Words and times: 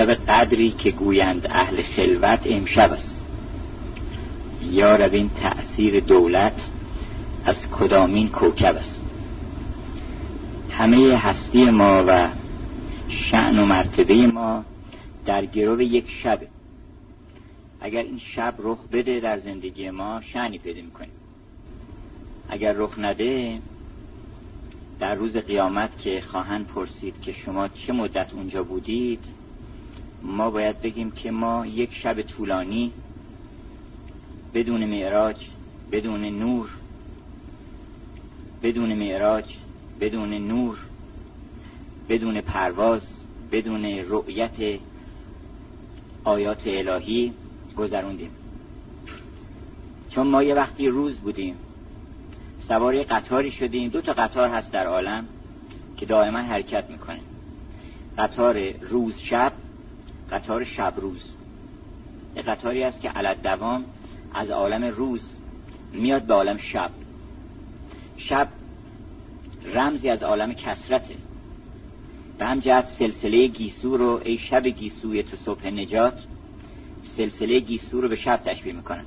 شب 0.00 0.10
قدری 0.10 0.70
که 0.70 0.90
گویند 0.90 1.46
اهل 1.50 1.82
خلوت 1.82 2.40
امشب 2.44 2.92
است. 2.92 3.16
یا 4.62 4.96
این 4.96 5.30
تأثیر 5.42 6.00
دولت 6.00 6.60
از 7.44 7.56
کدامین 7.78 8.28
کوکب 8.28 8.76
است؟ 8.76 9.02
همه 10.70 11.16
هستی 11.16 11.70
ما 11.70 12.04
و 12.06 12.28
شعن 13.08 13.58
و 13.58 13.66
مرتبه 13.66 14.26
ما 14.26 14.64
در 15.26 15.44
گروه 15.44 15.84
یک 15.84 16.10
شبه. 16.22 16.48
اگر 17.80 18.02
این 18.02 18.18
شب 18.18 18.54
رخ 18.58 18.78
بده 18.92 19.20
در 19.20 19.38
زندگی 19.38 19.90
ما 19.90 20.20
شعنی 20.20 20.58
پیدا 20.58 20.82
می‌کنیم. 20.82 21.12
اگر 22.48 22.72
رخ 22.72 22.98
نده 22.98 23.58
در 25.00 25.14
روز 25.14 25.36
قیامت 25.36 26.02
که 26.02 26.22
خواهند 26.26 26.66
پرسید 26.66 27.14
که 27.22 27.32
شما 27.32 27.68
چه 27.68 27.92
مدت 27.92 28.34
اونجا 28.34 28.62
بودید 28.62 29.39
ما 30.22 30.50
باید 30.50 30.82
بگیم 30.82 31.10
که 31.10 31.30
ما 31.30 31.66
یک 31.66 31.94
شب 31.94 32.22
طولانی 32.22 32.92
بدون 34.54 34.84
معراج 34.84 35.36
بدون 35.92 36.24
نور 36.24 36.70
بدون 38.62 38.94
معراج 38.94 39.44
بدون 40.00 40.34
نور 40.34 40.78
بدون 42.08 42.40
پرواز 42.40 43.02
بدون 43.52 43.84
رؤیت 43.84 44.80
آیات 46.24 46.62
الهی 46.66 47.32
گذروندیم. 47.76 48.30
چون 50.10 50.26
ما 50.26 50.42
یه 50.42 50.54
وقتی 50.54 50.88
روز 50.88 51.20
بودیم 51.20 51.54
سواری 52.58 53.02
قطاری 53.02 53.50
شدیم. 53.50 53.88
دو 53.88 54.00
تا 54.00 54.12
قطار 54.12 54.48
هست 54.48 54.72
در 54.72 54.86
عالم 54.86 55.24
که 55.96 56.06
دائما 56.06 56.38
حرکت 56.38 56.90
می‌کنه. 56.90 57.20
قطار 58.18 58.72
روز 58.80 59.18
شب 59.18 59.52
قطار 60.32 60.64
شب 60.64 60.94
روز 60.96 61.24
یه 62.36 62.42
قطاری 62.42 62.82
است 62.82 63.00
که 63.00 63.08
علت 63.08 63.42
دوام 63.42 63.84
از 64.34 64.50
عالم 64.50 64.84
روز 64.84 65.34
میاد 65.92 66.22
به 66.22 66.34
عالم 66.34 66.56
شب. 66.56 66.90
شب 68.16 68.48
رمزی 69.74 70.08
از 70.08 70.22
عالم 70.22 70.52
کسرته 70.52 71.14
به 72.38 72.46
هم 72.46 72.60
جهت 72.60 72.86
سلسله 72.86 73.46
گیسو 73.46 73.96
رو 73.96 74.20
ای 74.24 74.38
شب 74.38 74.66
گیسوی 74.66 75.22
تو 75.22 75.36
صبح 75.36 75.66
نجات 75.66 76.24
سلسله 77.02 77.60
گیسو 77.60 78.00
رو 78.00 78.08
به 78.08 78.16
شب 78.16 78.36
تشبیه 78.36 78.72
می‌کنن. 78.72 79.04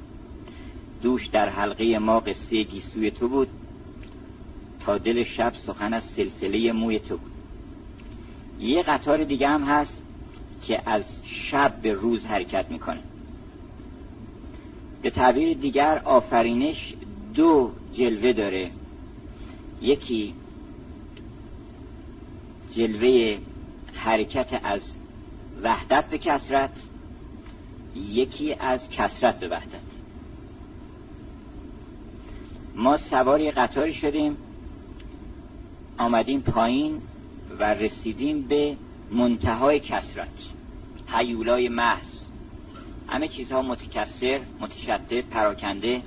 دوش 1.01 1.27
در 1.27 1.49
حلقه 1.49 1.99
ما 1.99 2.19
قصه 2.19 2.63
گیسوی 2.63 3.11
تو 3.11 3.27
بود 3.27 3.47
تا 4.85 4.97
دل 4.97 5.23
شب 5.23 5.53
سخن 5.53 5.93
از 5.93 6.03
سلسله 6.03 6.71
موی 6.71 6.99
تو 6.99 7.17
بود. 7.17 7.31
یه 8.59 8.81
قطار 8.81 9.23
دیگه 9.23 9.47
هم 9.47 9.63
هست 9.63 10.02
که 10.67 10.89
از 10.89 11.05
شب 11.23 11.73
به 11.81 11.93
روز 11.93 12.25
حرکت 12.25 12.71
می‌کنه. 12.71 13.01
به 15.01 15.09
تعبیر 15.09 15.57
دیگر 15.57 16.01
آفرینش 16.05 16.93
دو 17.33 17.71
جلوه 17.93 18.33
داره. 18.33 18.71
یکی 19.81 20.33
جلوه 22.75 23.37
حرکت 23.93 24.61
از 24.63 24.81
وحدت 25.63 26.09
به 26.09 26.17
کسرت 26.17 26.83
یکی 27.95 28.53
از 28.53 28.89
کسرت 28.89 29.39
به 29.39 29.47
وحدت. 29.47 29.83
ما 32.75 32.97
سواری 32.97 33.51
قطاری 33.51 33.93
شدیم 33.93 34.37
آمدیم 35.97 36.41
پایین 36.41 37.01
و 37.59 37.63
رسیدیم 37.73 38.41
به 38.41 38.77
منتهای 39.13 39.79
کسرت 39.79 40.27
حیولای 41.07 41.69
محض. 41.69 42.23
همه 43.07 43.27
چیزها 43.27 43.61
متکسر 43.61 44.41
متشدد 44.59 45.21
پراکنده. 45.21 46.01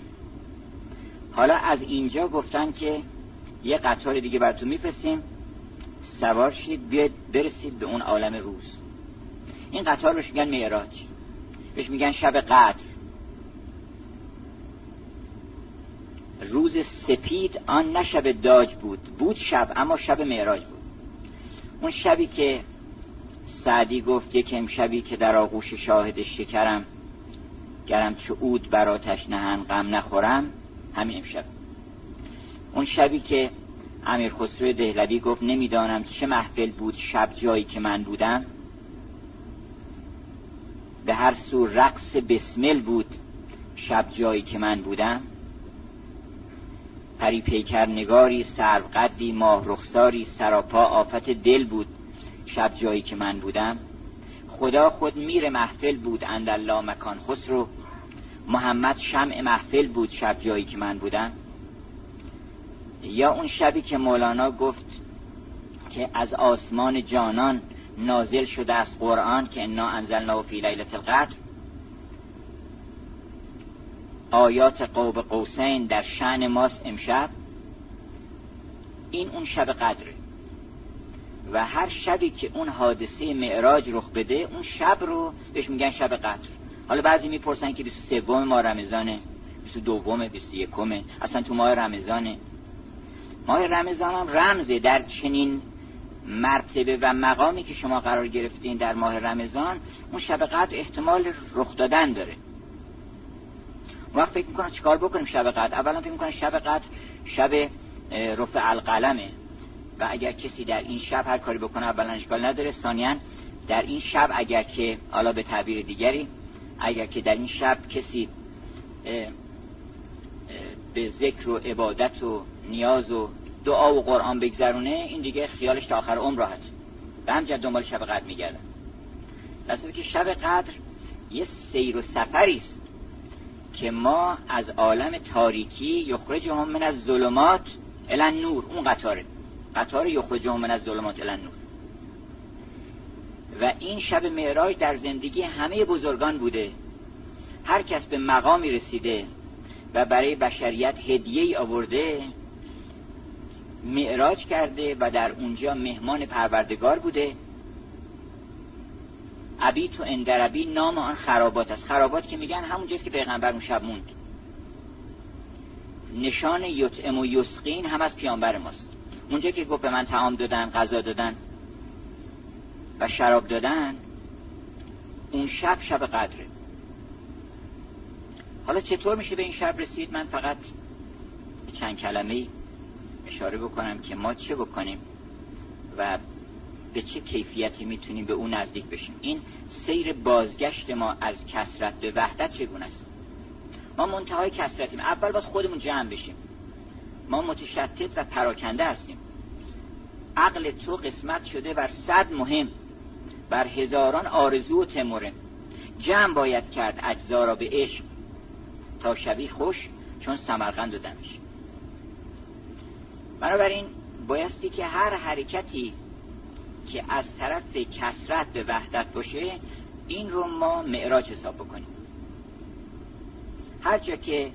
حالا 1.32 1.54
از 1.54 1.82
اینجا 1.82 2.28
گفتن 2.28 2.72
که 2.72 2.98
یه 3.64 3.78
قطار 3.78 4.20
دیگه 4.20 4.38
براتون 4.38 4.68
میفرستیم. 4.68 5.22
سوار 6.20 6.50
شید 6.50 6.88
بیاید 6.88 7.12
برسید 7.32 7.78
به 7.78 7.86
اون 7.86 8.02
عالم 8.02 8.34
روز. 8.34 8.78
این 9.70 9.84
قطار 9.84 10.14
روش 10.14 10.28
میگن 10.28 10.50
معراج. 10.50 11.02
بهش 11.74 11.90
میگن 11.90 12.12
شب 12.12 12.36
قدر. 12.36 12.80
روز 16.50 16.76
سپید 17.06 17.60
آن 17.66 17.92
نه 17.92 18.04
شب 18.04 18.32
داج 18.32 18.74
بود. 18.74 19.02
بود 19.18 19.36
شب 19.36 19.72
اما 19.76 19.96
شب 19.96 20.20
معراج 20.20 20.64
بود. 20.64 20.76
اون 21.80 21.90
شبی 21.90 22.26
که 22.26 22.60
سعدی 23.46 24.00
گفت 24.00 24.34
یک 24.34 24.70
شبی 24.70 25.02
که 25.02 25.16
در 25.16 25.36
آغوش 25.36 25.74
شاهد 25.74 26.22
شکرم 26.22 26.84
گرم 27.86 28.14
چه 28.14 28.34
اود 28.40 28.70
براتش 28.70 29.28
نهن 29.28 29.62
غم 29.62 29.94
نخورم 29.96 30.50
همین 30.94 31.16
امشب. 31.16 31.44
اون 32.74 32.84
شبی 32.84 33.20
که 33.20 33.50
امیر 34.06 34.32
خسرو 34.32 34.72
دهلوی 34.72 35.20
گفت 35.20 35.42
نمی‌دانم 35.42 36.04
چه 36.04 36.26
محفل 36.26 36.70
بود 36.70 36.94
شب 36.94 37.30
جایی 37.36 37.64
که 37.64 37.80
من 37.80 38.02
بودم 38.02 38.44
به 41.06 41.14
هر 41.14 41.34
سو 41.34 41.66
رقص 41.66 42.16
بسمل 42.16 42.80
بود 42.80 43.06
شب 43.76 44.06
جایی 44.10 44.42
که 44.42 44.58
من 44.58 44.82
بودم. 44.82 45.20
پری 47.18 47.40
پیکر 47.40 47.86
نگاری 47.86 48.44
سرو 48.44 48.84
قدی 48.94 49.32
ماه 49.32 49.68
رخساری 49.68 50.24
سراپا 50.24 50.84
آفت 50.84 51.30
دل 51.30 51.64
بود. 51.64 51.86
شب 52.46 52.74
جایی 52.74 53.02
که 53.02 53.16
من 53.16 53.40
بودم 53.40 53.78
خدا 54.48 54.90
خود 54.90 55.16
میر 55.16 55.48
محفل 55.48 55.96
بود 55.96 56.24
اندالله 56.24 56.80
مکان 56.80 57.18
خسرو. 57.18 57.68
محمد 58.48 58.98
شمع 58.98 59.40
محفل 59.40 59.88
بود 59.88 60.10
شب 60.10 60.36
جایی 60.40 60.64
که 60.64 60.76
من 60.76 60.98
بودم. 60.98 61.32
یا 63.02 63.32
اون 63.32 63.46
شبی 63.46 63.82
که 63.82 63.98
مولانا 63.98 64.50
گفت 64.50 64.86
که 65.90 66.08
از 66.14 66.34
آسمان 66.34 67.04
جانان 67.04 67.62
نازل 67.98 68.44
شده 68.44 68.74
از 68.74 68.98
قرآن 68.98 69.46
که 69.46 69.62
انا 69.62 69.88
انزلنا 69.88 70.42
فی 70.42 70.60
لیلت 70.60 70.94
القدر. 70.94 71.34
آیات 74.30 74.82
قوب 74.82 75.18
قوسین 75.18 75.86
در 75.86 76.02
شن 76.02 76.46
ماست 76.46 76.82
امشب. 76.84 77.30
این 79.10 79.28
اون 79.28 79.44
شب 79.44 79.72
قدره. 79.72 80.14
و 81.52 81.66
هر 81.66 81.88
شبی 81.88 82.30
که 82.30 82.50
اون 82.54 82.68
حادثه 82.68 83.34
معراج 83.34 83.90
رخ 83.90 84.10
بده 84.10 84.34
اون 84.34 84.62
شب 84.62 84.98
رو 85.00 85.32
بهش 85.54 85.70
میگن 85.70 85.90
شب 85.90 86.16
قدر 86.16 86.48
حالا 86.88 87.02
بعضی 87.02 87.28
می‌پرسن 87.28 87.72
که 87.72 87.84
23 87.84 88.20
ماه 88.20 88.62
رمضانه 88.62 89.18
22 89.62 90.28
21 90.28 90.70
اصلا 91.22 91.42
تو 91.42 91.54
ماه 91.54 91.74
رمضانه. 91.74 92.36
ماه 93.46 93.66
رمضان 93.66 94.14
هم 94.14 94.28
رمزه 94.28 94.78
در 94.78 95.02
چنین 95.02 95.62
مرتبه 96.26 96.98
و 97.02 97.12
مقامی 97.12 97.62
که 97.62 97.74
شما 97.74 98.00
قرار 98.00 98.28
گرفتین 98.28 98.76
در 98.76 98.94
ماه 98.94 99.18
رمضان 99.18 99.80
اون 100.12 100.20
شب 100.20 100.46
قدر 100.46 100.76
احتمال 100.76 101.32
رخ 101.54 101.76
دادن 101.76 102.12
داره. 102.12 102.34
وقت 104.14 104.32
فکر 104.32 104.46
می‌کنم 104.46 104.70
چیکار 104.70 104.96
بکنیم 104.96 105.24
شب 105.24 105.50
قدر 105.50 105.74
اولا 105.74 106.00
فکر 106.00 106.10
می‌کنم 106.10 106.30
شب 106.30 106.58
قدر 106.58 106.84
شب 107.24 107.68
رفع 108.12 108.70
القلمه. 108.70 109.30
و 110.00 110.08
اگر 110.10 110.32
کسی 110.32 110.64
در 110.64 110.78
این 110.78 110.98
شب 110.98 111.24
هر 111.26 111.38
کاری 111.38 111.58
بکنه 111.58 111.86
اولا 111.86 112.12
اشکال 112.12 112.44
نداره. 112.44 112.72
ثانیا 112.72 113.16
در 113.68 113.82
این 113.82 114.00
شب 114.00 114.30
اگر 114.34 114.62
که 114.62 114.98
حالا 115.10 115.32
به 115.32 115.42
تعبیر 115.42 115.86
دیگری 115.86 116.28
اگر 116.80 117.06
که 117.06 117.20
در 117.20 117.34
این 117.34 117.46
شب 117.46 117.78
کسی 117.88 118.28
به 120.94 121.08
ذکر 121.08 121.48
و 121.48 121.56
عبادت 121.56 122.22
و 122.22 122.42
نیاز 122.70 123.10
و 123.10 123.28
دعا 123.64 123.94
و 123.94 124.02
قرآن 124.02 124.40
بگذرونه 124.40 124.90
این 124.90 125.22
دیگه 125.22 125.46
خیالش 125.46 125.86
تا 125.86 125.96
آخر 125.98 126.18
عمر 126.18 126.38
راحت. 126.38 126.60
به 127.26 127.32
همجد 127.32 127.60
دنبال 127.60 127.82
شب 127.82 128.04
قدر 128.04 128.24
میگردن. 128.24 128.58
دسته 129.68 129.92
که 129.92 130.02
شب 130.02 130.28
قدر 130.28 130.72
یه 131.30 131.44
سیر 131.44 131.96
و 131.96 132.02
سفری 132.02 132.56
است 132.56 132.80
که 133.74 133.90
ما 133.90 134.38
از 134.48 134.68
عالم 134.68 135.18
تاریکی 135.18 135.86
یخرجهم 135.86 136.68
من 136.68 136.82
از 136.82 137.04
ظلمات 137.04 137.60
الان 138.08 138.34
نور 138.34 138.64
اون 138.64 138.84
قطاره. 138.84 139.24
قطار 139.76 140.06
یخرجهم 140.06 140.60
من 140.60 140.70
از 140.70 140.82
ظلمات 140.82 141.20
الان 141.20 141.40
نور 141.40 141.52
و 143.60 143.72
این 143.78 144.00
شب 144.00 144.26
معراج 144.26 144.78
در 144.78 144.96
زندگی 144.96 145.42
همه 145.42 145.84
بزرگان 145.84 146.38
بوده. 146.38 146.70
هر 147.64 147.82
کس 147.82 148.06
به 148.06 148.18
مقامی 148.18 148.70
رسیده 148.70 149.24
و 149.94 150.04
برای 150.04 150.34
بشریت 150.34 150.98
هدیه 150.98 151.42
ای 151.42 151.56
آورده 151.56 152.22
معراج 153.84 154.46
کرده 154.46 154.96
و 155.00 155.10
در 155.10 155.32
اونجا 155.32 155.74
مهمان 155.74 156.26
پروردگار 156.26 156.98
بوده. 156.98 157.32
عبی 159.60 159.88
تو 159.88 160.02
اندربی 160.06 160.64
نام 160.64 160.98
آن 160.98 161.14
خرابات 161.14 161.70
است. 161.70 161.84
خرابات 161.84 162.28
که 162.28 162.36
میگن 162.36 162.64
همونجاست 162.64 163.04
که 163.04 163.10
پیغمبر 163.10 163.50
اون 163.50 163.60
شب 163.60 163.84
موند. 163.84 164.10
نشان 166.18 166.64
یطعم 166.64 167.18
و 167.18 167.26
یسقین 167.26 167.86
هم 167.86 168.02
از 168.02 168.16
پیامبر 168.16 168.58
ماست. 168.58 168.95
اونجا 169.30 169.50
که 169.50 169.64
گفت 169.64 169.82
به 169.82 169.90
من 169.90 170.04
تعام 170.04 170.36
دادن 170.36 170.70
غذا 170.70 171.00
دادن 171.00 171.34
و 173.00 173.08
شراب 173.08 173.48
دادن 173.48 173.94
اون 175.30 175.46
شب 175.46 175.78
شب 175.80 176.06
قدره. 176.06 176.46
حالا 178.66 178.80
چطور 178.80 179.16
میشه 179.16 179.36
به 179.36 179.42
این 179.42 179.52
شب 179.52 179.74
رسید؟ 179.78 180.12
من 180.12 180.24
فقط 180.24 180.56
چند 181.80 181.96
کلمه 181.96 182.46
اشاره 183.26 183.58
بکنم 183.58 183.98
که 183.98 184.14
ما 184.14 184.34
چه 184.34 184.54
بکنیم 184.54 184.98
و 185.98 186.18
به 186.94 187.02
چه 187.02 187.20
کیفیتی 187.20 187.84
می‌تونیم 187.84 188.24
به 188.24 188.32
اون 188.32 188.54
نزدیک 188.54 188.84
بشیم. 188.84 189.14
این 189.20 189.40
سیر 189.68 190.12
بازگشت 190.12 190.90
ما 190.90 191.16
از 191.20 191.46
کسرت 191.46 191.94
به 191.94 192.12
وحدت 192.16 192.52
چگونه 192.52 192.84
است؟ 192.84 193.06
ما 193.98 194.06
منتهای 194.06 194.50
کسرتیم 194.50 195.00
اول 195.00 195.32
باید 195.32 195.44
خودمون 195.44 195.78
جمع 195.78 196.10
بشیم. 196.10 196.34
ما 197.28 197.42
متشتت 197.42 198.10
و 198.16 198.24
پراکنده 198.24 198.84
هستیم. 198.84 199.18
عقل 200.36 200.70
تو 200.70 200.96
قسمت 200.96 201.44
شده 201.44 201.74
بر 201.74 201.86
صد 201.86 202.32
مهم. 202.32 202.68
بر 203.50 203.66
هزاران 203.66 204.26
آرزو 204.26 204.82
و 204.82 204.84
تموره. 204.84 205.32
جمع 205.98 206.34
باید 206.34 206.70
کرد 206.70 207.00
اجزا 207.02 207.44
را 207.44 207.54
به 207.54 207.68
عشق. 207.72 208.04
تا 209.00 209.14
شبی 209.14 209.48
خوش 209.48 209.88
چون 210.20 210.36
سمرقند 210.36 210.94
و 210.94 210.98
دمش. 210.98 211.38
بنابراین 213.40 213.86
بایستی 214.28 214.68
که 214.68 214.84
هر 214.84 215.16
حرکتی 215.16 215.92
که 216.92 217.04
از 217.08 217.36
طرف 217.36 217.76
کسرت 217.76 218.46
به 218.46 218.64
وحدت 218.68 219.06
باشه 219.12 219.52
این 220.08 220.30
رو 220.30 220.46
ما 220.46 220.82
معراج 220.82 221.24
حساب 221.24 221.54
بکنیم. 221.54 221.86
هر 223.82 223.98
جا 223.98 224.16
که 224.16 224.50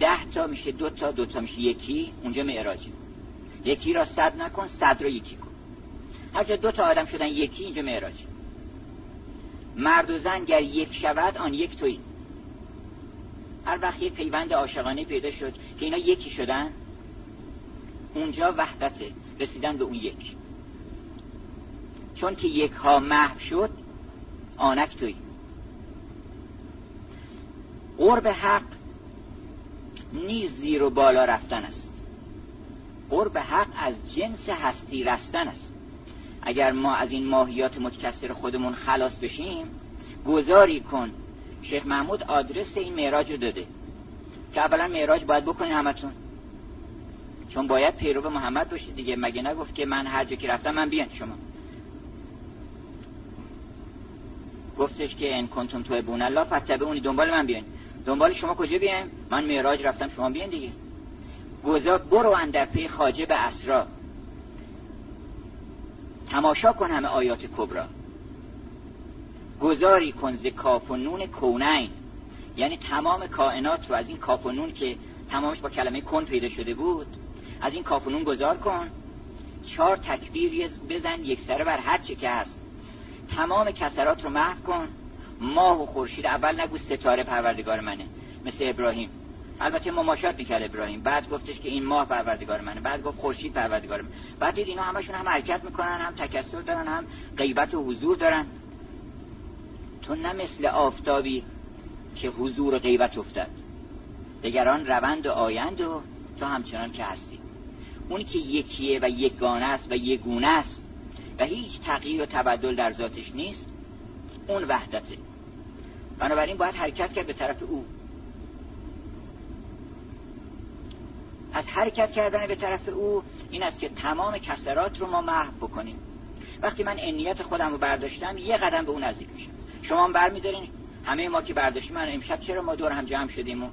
ده 0.00 0.24
تا 0.34 0.46
میشه 0.46 0.72
دو 0.72 0.90
تا 0.90 1.10
دو 1.10 1.26
تا 1.26 1.40
میشه. 1.40 1.60
یکی 1.60 2.12
اونجا 2.22 2.42
معراجه. 2.42 2.90
یکی 3.64 3.92
را 3.92 4.04
صد 4.04 4.42
نکن 4.42 4.66
صد 4.66 4.96
را 5.00 5.08
یکی 5.08 5.36
کن. 5.36 5.50
هر 6.34 6.44
جا 6.44 6.56
دو 6.56 6.70
تا 6.70 6.84
آدم 6.84 7.04
شدن 7.04 7.26
یکی 7.26 7.64
اینجا 7.64 7.82
معراجه. 7.82 8.24
مرد 9.76 10.10
و 10.10 10.18
زن 10.18 10.44
گر 10.44 10.62
یک 10.62 10.94
شود 10.94 11.36
آن 11.36 11.54
یک 11.54 11.76
توی 11.76 11.98
هر 13.64 13.78
وقت 13.82 14.02
یک 14.02 14.12
پیوند 14.12 14.52
عاشقانه 14.52 15.04
پیدا 15.04 15.30
شد 15.30 15.52
که 15.78 15.84
اینا 15.84 15.96
یکی 15.96 16.30
شدن 16.30 16.70
اونجا 18.14 18.54
وحدته 18.56 19.12
رسیدن 19.40 19.76
به 19.76 19.84
اون 19.84 19.94
یک. 19.94 20.36
چون 22.14 22.34
که 22.34 22.48
یک 22.48 22.72
ها 22.72 22.98
محو 22.98 23.38
شد 23.38 23.70
آنک 24.56 24.96
توی 24.96 25.14
قرب 27.98 28.28
حق 28.28 28.75
نیز 30.16 30.50
زیر 30.52 30.82
و 30.82 30.90
بالا 30.90 31.24
رفتن 31.24 31.64
است. 31.64 31.90
قرب 33.10 33.38
حق 33.38 33.68
از 33.78 34.14
جنس 34.14 34.48
هستی 34.48 35.04
رستن 35.04 35.48
است. 35.48 35.74
اگر 36.42 36.72
ما 36.72 36.94
از 36.94 37.10
این 37.10 37.26
ماهیات 37.26 37.78
متکثر 37.78 38.32
خودمون 38.32 38.72
خلاص 38.72 39.18
بشیم 39.18 39.66
گذاری 40.26 40.80
کن. 40.80 41.10
شیخ 41.62 41.86
محمود 41.86 42.22
آدرس 42.22 42.76
این 42.76 42.94
معراج 42.94 43.30
رو 43.30 43.36
داده. 43.36 43.66
که 44.54 44.60
اولا 44.60 44.88
معراج 44.88 45.24
باید 45.24 45.44
بکنین 45.44 45.72
همتون. 45.72 46.12
چون 47.48 47.66
باید 47.66 47.96
پیرو 47.96 48.30
محمد 48.30 48.70
باشید 48.70 48.96
دیگه. 48.96 49.16
مگه 49.16 49.42
نگفت 49.42 49.74
که 49.74 49.86
من 49.86 50.06
هر 50.06 50.24
جا 50.24 50.36
که 50.36 50.48
رفتم 50.48 50.70
من 50.70 50.88
بیان 50.88 51.08
شما. 51.08 51.34
گفتش 54.78 55.16
که 55.16 55.34
ان 55.34 55.46
کنتم 55.46 55.82
تو 55.82 56.02
بون 56.02 56.22
الله 56.22 56.82
اونی 56.82 57.00
دنبال 57.00 57.30
من 57.30 57.46
بیان. 57.46 57.64
دنبال 58.06 58.34
شما 58.34 58.54
کجا 58.54 58.78
بیایم؟ 58.78 59.10
من 59.30 59.44
معراج 59.44 59.86
رفتم 59.86 60.08
شما 60.08 60.30
بیان 60.30 60.48
دیگه. 60.48 60.70
گذار 61.64 61.98
برو 61.98 62.30
اندر 62.30 62.64
پی 62.64 62.88
خاجه 62.88 63.26
به 63.26 63.34
اسرا. 63.34 63.86
تماشا 66.30 66.72
کن 66.72 66.90
همه 66.90 67.08
آیات 67.08 67.46
کبرا. 67.56 67.84
گذاری 69.60 70.12
کن 70.12 70.34
ز 70.34 70.46
کاف 70.46 70.90
و 70.90 70.96
نون 70.96 71.26
کونین. 71.26 71.90
یعنی 72.56 72.76
تمام 72.76 73.26
کائنات 73.26 73.90
رو 73.90 73.96
از 73.96 74.08
این 74.08 74.16
کاف 74.16 74.46
و 74.46 74.50
نون 74.50 74.72
که 74.72 74.96
تمامش 75.30 75.60
با 75.60 75.68
کلمه 75.68 76.00
کن 76.00 76.24
پیدا 76.24 76.48
شده 76.48 76.74
بود 76.74 77.06
از 77.60 77.74
این 77.74 77.82
کاف 77.82 78.06
و 78.06 78.10
نون 78.10 78.24
گذار 78.24 78.56
کن. 78.56 78.88
چهار 79.76 79.96
تکبیر 79.96 80.70
بزن 80.88 81.24
یک 81.24 81.40
سره 81.40 81.64
بر 81.64 81.78
هر 81.78 81.98
چه 81.98 82.14
که 82.14 82.30
هست. 82.30 82.60
تمام 83.36 83.70
کسرات 83.70 84.24
رو 84.24 84.30
محو 84.30 84.62
کن. 84.62 84.88
ماه 85.40 85.82
و 85.82 85.86
خورشید 85.86 86.26
اول 86.26 86.60
نگو 86.60 86.78
ستاره 86.78 87.24
پروردگار 87.24 87.80
منه. 87.80 88.06
مثل 88.44 88.58
ابراهیم. 88.60 89.10
البته 89.60 89.90
مماشات 89.90 90.38
می‌کرد 90.38 90.62
ابراهیم. 90.62 91.00
بعد 91.00 91.28
گفتش 91.28 91.60
که 91.60 91.68
این 91.68 91.84
ماه 91.84 92.08
پروردگار 92.08 92.60
منه. 92.60 92.80
بعد 92.80 93.02
گفت 93.02 93.18
خورشید 93.18 93.52
پروردگار 93.52 94.02
منه. 94.02 94.10
بعد 94.40 94.54
دید 94.54 94.68
اینا 94.68 94.82
همشون 94.82 95.14
هم 95.14 95.28
حرکت 95.28 95.64
می‌کنن 95.64 95.98
هم 95.98 96.14
تکسر 96.14 96.60
دارن 96.60 96.88
هم 96.88 97.06
غیبت 97.36 97.74
و 97.74 97.84
حضور 97.84 98.16
دارن. 98.16 98.46
تو 100.02 100.14
نه 100.14 100.32
مثل 100.32 100.66
آفتابی 100.66 101.44
که 102.14 102.28
حضور 102.28 102.74
و 102.74 102.78
غیبت 102.78 103.18
افتد 103.18 103.50
دگران 104.42 104.86
روند 104.86 105.26
و 105.26 105.30
آیند 105.30 105.80
و 105.80 106.02
تو 106.40 106.46
همچنان 106.46 106.92
که 106.92 107.04
هستی. 107.04 107.38
اونی 108.08 108.24
که 108.24 108.38
یکیه 108.38 109.00
و 109.02 109.08
یکگانه 109.08 109.64
است 109.64 109.92
و 109.92 109.94
یگونه 109.94 110.48
است 110.48 110.82
و 111.38 111.44
هیچ 111.44 111.80
تغییر 111.80 112.22
و 112.22 112.26
تبدل 112.26 112.74
در 112.74 112.92
ذاتش 112.92 113.34
نیست 113.34 113.75
اون 114.46 114.64
وحدته. 114.64 115.18
بنابراین 116.18 116.56
باید 116.56 116.74
حرکت 116.74 117.12
کرد 117.12 117.26
به 117.26 117.32
طرف 117.32 117.62
او. 117.62 117.84
از 121.52 121.66
حرکت 121.66 122.12
کردن 122.12 122.46
به 122.46 122.54
طرف 122.54 122.88
او 122.88 123.22
این 123.50 123.62
است 123.62 123.80
که 123.80 123.88
تمام 123.88 124.38
کسرات 124.38 125.00
رو 125.00 125.06
ما 125.06 125.20
محو 125.20 125.52
بکنیم. 125.60 125.98
وقتی 126.62 126.82
من 126.82 126.96
انیت 126.98 127.42
خودم 127.42 127.70
رو 127.70 127.78
برداشتم 127.78 128.38
یه 128.38 128.56
قدم 128.56 128.84
به 128.84 128.90
اون 128.90 129.04
نزدیک 129.04 129.28
میشم. 129.34 129.50
شما 129.82 130.04
هم 130.04 130.12
برمیدارین. 130.12 130.68
همه 131.04 131.28
ما 131.28 131.42
که 131.42 131.54
برداشتیم 131.54 131.94
من 131.94 132.08
امشب 132.12 132.40
چرا 132.40 132.62
ما 132.62 132.74
دور 132.74 132.92
هم 132.92 133.04
جمع 133.04 133.28
شدیم 133.28 133.64
و 133.64 133.68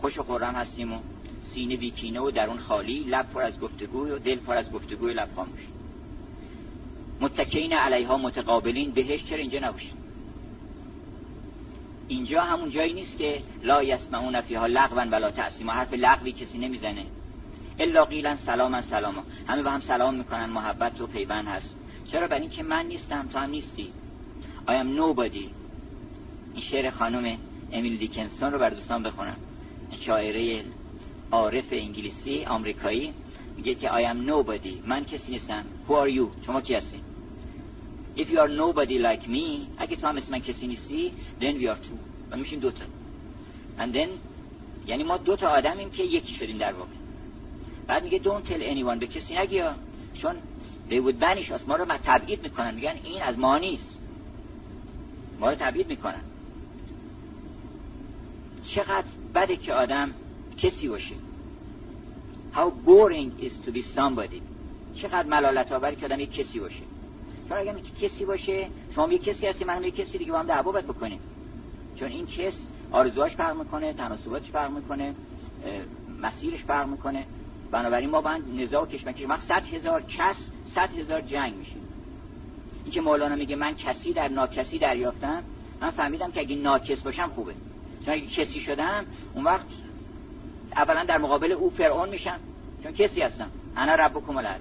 خوش 0.00 0.18
و 0.18 0.22
خورم 0.22 0.54
هستیم 0.54 0.92
و 0.92 0.98
سینه 1.42 1.76
بیکینه 1.76 2.20
و 2.20 2.30
درون 2.30 2.58
خالی 2.58 3.04
لب 3.04 3.30
پر 3.30 3.42
از 3.42 3.60
گفتگوی 3.60 4.10
و 4.10 4.18
دل 4.18 4.36
پر 4.36 4.56
از 4.56 4.72
گفتگوی 4.72 5.14
لب 5.14 5.28
خاموش 5.36 5.60
متکین 7.22 7.72
علیها 7.72 8.16
متقابلین 8.16 8.90
بهش 8.90 9.24
چرا 9.24 9.38
اینجا 9.38 9.58
نباشید؟ 9.58 9.94
اینجا 12.08 12.42
همون 12.42 12.70
جایی 12.70 12.92
نیست 12.92 13.18
که 13.18 13.42
لا 13.62 13.82
یسمعون 13.82 14.40
فیها 14.40 14.66
لغوا 14.66 15.02
ولا 15.02 15.30
تعصیما 15.30 15.72
حرف 15.72 15.94
لغوی 15.94 16.32
کسی 16.32 16.58
نمی‌زنه. 16.58 17.04
الا 17.78 18.04
قیلا 18.04 18.36
سلاما 18.36 18.82
سلاما. 18.82 19.22
همه 19.48 19.62
با 19.62 19.70
هم 19.70 19.80
سلام 19.80 20.14
می‌کنن 20.14 20.46
محبت 20.46 21.00
و 21.00 21.06
پیوند 21.06 21.46
هست. 21.46 21.74
چرا؟ 22.12 22.26
برای 22.26 22.40
اینکه 22.40 22.62
من 22.62 22.86
نیستم 22.86 23.28
تو 23.32 23.38
هم 23.38 23.50
نیستی. 23.50 23.88
I 24.66 24.70
am 24.70 24.98
nobody. 24.98 25.46
این 26.54 26.62
شعر 26.70 26.90
خانم 26.90 27.38
امیل 27.72 27.98
دیکنسون 27.98 28.52
رو 28.52 28.58
بر 28.58 28.70
دوستان 28.70 29.02
بخونم. 29.02 29.36
شاعره 30.00 30.64
عارف 31.30 31.64
انگلیسی 31.70 32.44
آمریکایی 32.44 33.14
میگه 33.56 33.74
که 33.74 33.88
I 33.88 34.14
am 34.14 34.28
nobody. 34.28 34.86
من 34.86 35.04
کسی 35.04 35.32
نیستم. 35.32 35.64
Who 35.88 35.92
are 35.92 36.10
you? 36.16 36.46
شما 36.46 36.60
کی 36.60 36.74
هستی؟ 36.74 37.00
If 38.16 38.28
you 38.30 38.38
are 38.38 38.48
nobody 38.48 38.98
like 38.98 39.26
me 39.28 39.66
اگه 39.78 39.96
تو 39.96 40.06
هم 40.06 40.16
اسم 40.16 40.32
من 40.32 40.38
کسی 40.38 40.66
نیستی 40.66 41.12
then 41.40 41.54
we 41.54 41.64
are 41.64 41.78
two. 41.78 41.96
و 42.30 42.36
میشیم 42.36 42.60
دوتا. 42.60 42.84
And 43.78 43.94
then 43.94 44.08
یعنی 44.86 45.02
ما 45.02 45.16
دوتا 45.16 45.48
آدمیم 45.48 45.90
که 45.90 46.02
یکی 46.02 46.34
شدیم 46.34 46.58
در 46.58 46.72
واقع. 46.72 46.90
بعد 47.86 48.04
میگه 48.04 48.18
don't 48.18 48.48
tell 48.48 48.60
anyone 48.60 48.98
به 49.00 49.06
کسی 49.06 49.38
نگی 49.38 49.62
چون 50.14 50.36
they 50.90 50.94
would 50.94 51.22
banish 51.22 51.50
us. 51.50 51.68
ما 51.68 51.76
رو 51.76 51.84
تبعید 52.04 52.42
می‌کنن. 52.42 52.74
میگن 52.74 52.94
این 53.04 53.22
از 53.22 53.38
ما 53.38 53.58
نیست. 53.58 53.96
ما 55.40 55.50
رو 55.50 55.56
تبعید 55.56 55.88
می‌کنن. 55.88 56.20
چقدر 58.74 59.06
بده 59.34 59.56
که 59.56 59.72
آدم 59.72 60.14
کسی 60.58 60.88
باشه. 60.88 61.14
How 62.54 62.70
boring 62.86 63.42
is 63.42 63.66
to 63.66 63.72
be 63.72 63.82
somebody. 63.96 64.40
چقدر 64.94 65.28
ملالت 65.28 65.72
آوری 65.72 65.96
که 65.96 66.06
آدم 66.06 66.20
یک 66.20 66.32
کسی 66.32 66.60
باشه. 66.60 66.91
چون 67.48 67.58
اگر 67.58 67.74
کسی 68.02 68.24
باشه 68.24 68.68
شما 68.94 69.12
یک 69.12 69.24
کسی 69.24 69.46
هستی 69.46 69.64
منم 69.64 69.84
یک 69.84 69.96
کسی 69.96 70.18
دیگه 70.18 70.32
با 70.32 70.38
هم 70.38 70.46
دعوا 70.46 70.72
بکنیم. 70.72 71.20
چون 71.96 72.08
این 72.08 72.26
کس 72.26 72.54
آرزوهاش 72.92 73.36
فرق 73.36 73.56
می‌کنه 73.56 73.92
تناسباتش 73.92 74.50
فرق 74.50 74.70
می‌کنه 74.70 75.14
مسیرش 76.22 76.64
فرق 76.64 76.88
می‌کنه. 76.88 77.26
بنابراین 77.70 78.10
ما 78.10 78.20
باید 78.20 78.42
نزاع 78.56 78.82
و 78.82 78.86
کشمکش 78.86 79.24
وقت 79.28 79.40
صد 79.40 79.64
هزار 79.74 80.02
کس 80.02 80.36
صد 80.74 80.98
هزار 80.98 81.20
جنگ 81.20 81.54
میشیم 81.54 81.82
این 82.84 82.92
که 82.92 83.00
مولانا 83.00 83.36
میگه 83.36 83.56
من 83.56 83.74
کسی 83.74 84.12
در 84.12 84.28
ناکسی 84.28 84.78
دریافتم 84.78 85.42
من 85.80 85.90
فهمیدم 85.90 86.30
که 86.30 86.40
اگه 86.40 86.56
ناکس 86.56 87.02
باشم 87.02 87.28
خوبه. 87.34 87.54
چون 88.04 88.14
اگه 88.14 88.26
کسی 88.26 88.60
شدم 88.60 89.04
اون 89.34 89.44
وقت 89.44 89.66
اولا 90.76 91.04
در 91.04 91.18
مقابل 91.18 91.52
او 91.52 91.70
فرعون 91.70 92.08
میشم. 92.08 92.40
چون 92.82 92.92
کسی 92.92 93.20
هستم. 93.20 93.50
انا 93.76 93.94
ربکم 93.94 94.36
الارض 94.36 94.60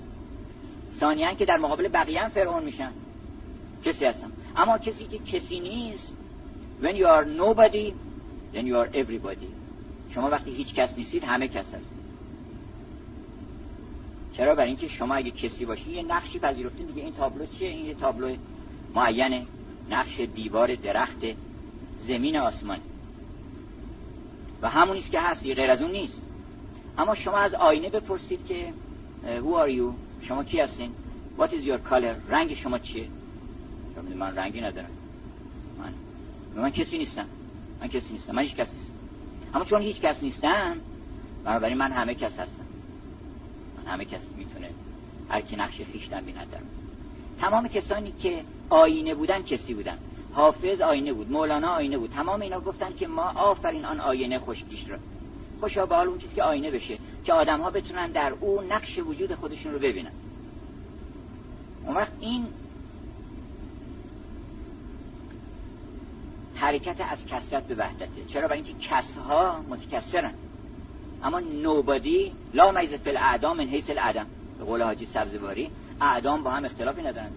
ثانیا 1.01 1.33
که 1.33 1.45
در 1.45 1.57
مقابل 1.57 1.87
بقیه 1.87 2.21
هم 2.21 2.29
فرعون 2.29 2.63
میشن. 2.63 2.91
کسی 3.85 4.05
هستم. 4.05 4.31
اما 4.55 4.77
کسی 4.77 5.05
که 5.05 5.17
کسی 5.17 5.59
نیست. 5.59 6.13
When 6.81 6.95
you 6.95 7.05
are 7.05 7.25
nobody 7.25 7.93
then 8.53 8.65
you 8.65 8.75
are 8.75 8.89
everybody. 8.95 9.47
شما 10.13 10.29
وقتی 10.29 10.51
هیچ 10.51 10.73
کس 10.73 10.97
نیستید 10.97 11.23
همه 11.23 11.47
کس 11.47 11.73
هست 11.73 11.95
چرا؟ 14.37 14.55
برای 14.55 14.67
اینکه 14.67 14.87
شما 14.87 15.15
اگه 15.15 15.31
کسی 15.31 15.65
باشی 15.65 15.91
یه 15.91 16.03
نقشی 16.03 16.39
پذیرفتین. 16.39 16.85
دیگه 16.85 17.01
این 17.01 17.13
تابلو 17.13 17.45
چیه؟ 17.45 17.69
این 17.69 17.85
یه 17.85 17.93
تابلو 17.93 18.35
معینه. 18.95 19.45
نقش 19.89 20.19
دیوار 20.19 20.75
درخت 20.75 21.25
زمین 21.97 22.37
آسمان. 22.37 22.79
و 24.61 24.69
همونیست 24.69 25.11
که 25.11 25.21
هست 25.21 25.43
غیر 25.43 25.71
از 25.71 25.81
اون 25.81 25.91
نیست. 25.91 26.21
اما 26.97 27.15
شما 27.15 27.37
از 27.37 27.53
آینه 27.53 27.89
بپرسید 27.89 28.45
که 28.45 28.73
who 29.23 29.55
are 29.55 29.71
you? 29.77 30.10
شما 30.21 30.43
کی 30.43 30.59
هستین؟ 30.59 30.91
What 31.37 31.49
is 31.49 31.65
your 31.65 31.89
color? 31.89 32.29
رنگ 32.29 32.53
شما 32.53 32.79
چیه؟ 32.79 33.07
من 34.15 34.35
رنگی 34.35 34.61
ندارم. 34.61 34.89
من 35.79 35.93
من 36.61 36.69
کسی 36.69 36.97
نیستم. 36.97 37.25
من 37.81 37.87
کسی 37.87 38.13
نیستم. 38.13 38.35
من 38.35 38.43
هیچ 38.43 38.55
کس 38.55 38.73
نیستم. 38.73 38.93
اما 39.53 39.65
چون 39.65 39.81
هیچ 39.81 40.01
کس 40.01 40.23
نیستم 40.23 40.77
بنابراین 41.43 41.77
من 41.77 41.91
همه 41.91 42.15
کس 42.15 42.39
هستم. 42.39 42.65
من 43.77 43.91
همه 43.91 44.05
کس 44.05 44.29
می‌تونه 44.37 44.69
هر 45.29 45.41
کی 45.41 45.55
نقش 45.55 45.81
خیش 45.91 46.09
بیند 46.09 46.47
تمام 47.41 47.67
کسانی 47.67 48.11
که 48.11 48.43
آینه 48.69 49.15
بودن 49.15 49.41
کسی 49.41 49.73
بودن. 49.73 49.97
حافظ 50.33 50.81
آینه 50.81 51.13
بود 51.13 51.31
مولانا 51.31 51.67
آینه 51.67 51.97
بود. 51.97 52.11
تمام 52.11 52.41
اینا 52.41 52.59
گفتن 52.59 52.93
که 52.93 53.07
ما 53.07 53.23
آفرین 53.23 53.85
آن 53.85 53.99
آینه 53.99 54.39
خوشگیش 54.39 54.89
را 54.89 54.97
خوشا 55.59 55.85
به 55.85 55.95
حال 55.95 56.07
اون 56.07 56.17
چیزی 56.17 56.35
که 56.35 56.43
آینه 56.43 56.71
بشه. 56.71 56.97
که 57.23 57.33
آدم 57.33 57.61
ها 57.61 57.69
بتونن 57.69 58.11
در 58.11 58.33
او 58.39 58.61
نقش 58.61 58.99
وجود 58.99 59.35
خودشون 59.35 59.73
رو 59.73 59.79
ببینن. 59.79 60.11
اون 61.85 61.95
وقت 61.95 62.11
این 62.19 62.45
حرکت 66.55 67.01
از 67.11 67.25
کسرت 67.25 67.63
به 67.63 67.75
وحدته. 67.75 68.25
چرا؟ 68.27 68.47
برای 68.47 68.61
اینکه 68.61 68.87
کسها 68.87 69.65
متکسرن 69.69 70.33
اما 71.23 71.39
نوبادی 71.39 72.31
لا 72.53 72.71
میزه 72.71 72.97
فی 72.97 73.09
الاعدام 73.09 73.57
من 73.57 73.67
حیث 73.67 73.89
العدم 73.89 74.25
به 74.59 74.65
قول 74.65 74.81
حاجی 74.81 75.05
سبزواری 75.05 75.71
اعدام 76.01 76.43
با 76.43 76.51
هم 76.51 76.65
اختلافی 76.65 77.01
ندارن. 77.01 77.31